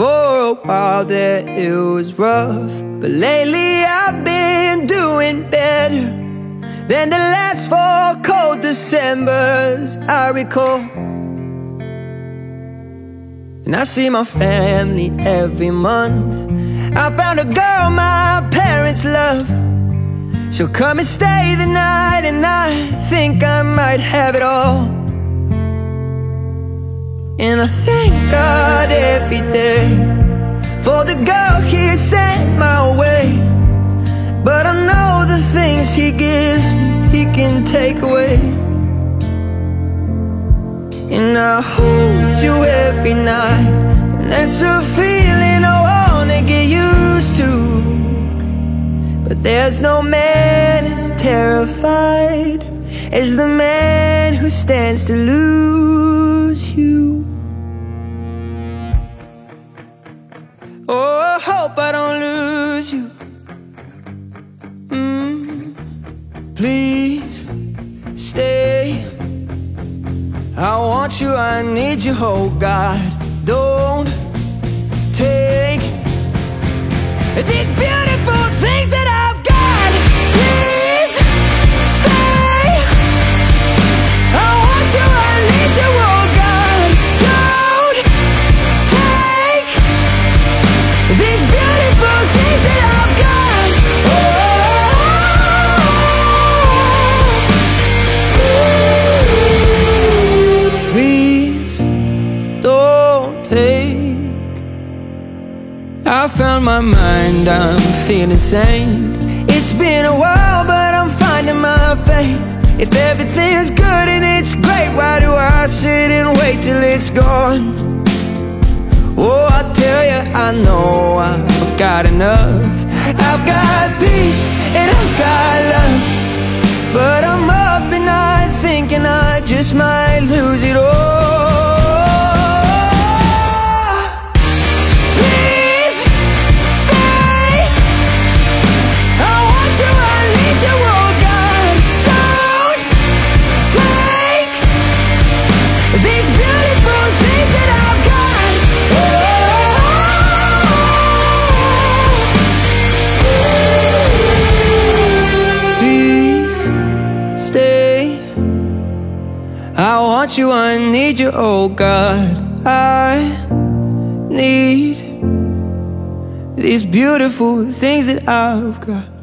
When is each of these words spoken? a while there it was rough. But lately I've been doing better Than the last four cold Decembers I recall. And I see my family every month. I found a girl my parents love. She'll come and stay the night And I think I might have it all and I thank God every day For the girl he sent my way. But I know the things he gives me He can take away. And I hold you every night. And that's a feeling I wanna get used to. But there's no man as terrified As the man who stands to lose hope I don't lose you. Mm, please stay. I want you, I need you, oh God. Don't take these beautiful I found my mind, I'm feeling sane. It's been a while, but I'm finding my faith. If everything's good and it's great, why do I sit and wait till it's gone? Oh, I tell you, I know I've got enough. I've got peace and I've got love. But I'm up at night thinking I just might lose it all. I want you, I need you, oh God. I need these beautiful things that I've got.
a 0.00 0.54
while 0.54 1.04
there 1.04 1.48
it 1.48 1.74
was 1.74 2.14
rough. 2.18 2.82
But 3.00 3.10
lately 3.10 3.84
I've 3.84 4.24
been 4.24 4.86
doing 4.86 5.50
better 5.50 6.06
Than 6.88 7.10
the 7.10 7.18
last 7.18 7.68
four 7.68 8.22
cold 8.22 8.60
Decembers 8.60 9.96
I 10.08 10.30
recall. 10.30 10.80
And 13.66 13.76
I 13.76 13.84
see 13.84 14.08
my 14.08 14.24
family 14.24 15.12
every 15.20 15.70
month. 15.70 16.50
I 16.96 17.10
found 17.16 17.40
a 17.40 17.44
girl 17.44 17.90
my 17.90 18.48
parents 18.50 19.04
love. 19.04 19.46
She'll 20.54 20.68
come 20.68 20.98
and 20.98 21.06
stay 21.06 21.54
the 21.58 21.66
night 21.66 22.22
And 22.24 22.44
I 22.44 22.74
think 23.10 23.44
I 23.44 23.62
might 23.62 24.00
have 24.00 24.34
it 24.34 24.42
all 24.42 24.87
and 27.48 27.62
I 27.62 27.66
thank 27.66 28.12
God 28.30 28.90
every 28.90 29.40
day 29.50 29.88
For 30.82 31.00
the 31.10 31.16
girl 31.32 31.56
he 31.62 31.96
sent 31.96 32.58
my 32.58 32.80
way. 33.00 33.24
But 34.44 34.66
I 34.66 34.74
know 34.88 35.24
the 35.34 35.40
things 35.56 35.94
he 35.94 36.12
gives 36.12 36.74
me 36.74 36.88
He 37.14 37.24
can 37.38 37.64
take 37.64 38.02
away. 38.02 38.36
And 41.16 41.38
I 41.38 41.60
hold 41.62 42.36
you 42.44 42.54
every 42.86 43.14
night. 43.14 43.68
And 44.18 44.26
that's 44.32 44.60
a 44.60 44.76
feeling 44.96 45.60
I 45.74 45.78
wanna 45.88 46.40
get 46.52 46.66
used 46.68 47.34
to. 47.40 47.52
But 49.26 49.42
there's 49.42 49.80
no 49.80 50.02
man 50.02 50.84
as 50.96 51.10
terrified 51.12 52.60
As 53.20 53.36
the 53.36 53.48
man 53.48 54.34
who 54.34 54.50
stands 54.50 55.06
to 55.06 55.14
lose 55.14 55.97
hope 61.68 61.78
I 61.78 61.92
don't 61.92 62.20
lose 62.20 62.92
you. 62.92 63.10
Mm, 64.88 65.74
please 66.54 67.44
stay. 68.16 69.04
I 70.56 70.76
want 70.78 71.20
you, 71.20 71.30
I 71.34 71.62
need 71.62 72.02
you, 72.02 72.14
oh 72.16 72.48
God. 72.58 73.00
Don't 73.44 74.08
take 75.12 75.82
these 77.50 77.70
beautiful 77.82 78.37
I 106.20 106.26
found 106.26 106.64
my 106.64 106.80
mind, 106.80 107.46
I'm 107.46 107.78
feeling 108.04 108.38
sane. 108.38 109.14
It's 109.48 109.72
been 109.72 110.04
a 110.04 110.12
while, 110.12 110.66
but 110.66 110.92
I'm 110.92 111.10
finding 111.10 111.60
my 111.60 111.94
faith. 112.08 112.42
If 112.76 112.92
everything's 112.92 113.70
good 113.70 114.08
and 114.14 114.24
it's 114.24 114.56
great, 114.56 114.90
why 114.98 115.20
do 115.20 115.30
I 115.30 115.66
sit 115.68 116.10
and 116.10 116.36
wait 116.38 116.60
till 116.60 116.82
it's 116.82 117.08
gone? 117.08 118.02
Oh, 119.16 119.46
I 119.58 119.62
tell 119.78 120.02
you, 120.10 120.20
I 120.34 120.48
know 120.64 121.18
I've 121.18 121.78
got 121.78 122.04
enough. 122.04 122.66
I've 123.28 123.44
got 123.46 123.86
peace 124.00 124.48
and 124.74 124.90
I've 124.90 125.14
got 125.22 125.56
love. 125.72 126.02
But 126.94 127.22
I'm 127.22 127.48
up 127.48 127.94
at 127.94 128.02
night 128.02 128.50
thinking 128.60 129.06
I 129.06 129.40
just 129.44 129.72
might 129.72 130.22
lose 130.22 130.64
it 130.64 130.76
all. 130.76 130.87
I 159.78 160.00
want 160.00 160.36
you, 160.36 160.50
I 160.50 160.76
need 160.76 161.20
you, 161.20 161.30
oh 161.32 161.68
God. 161.68 162.66
I 162.66 164.26
need 164.28 164.96
these 166.56 166.84
beautiful 166.84 167.64
things 167.70 168.08
that 168.08 168.26
I've 168.26 168.80
got. 168.80 169.17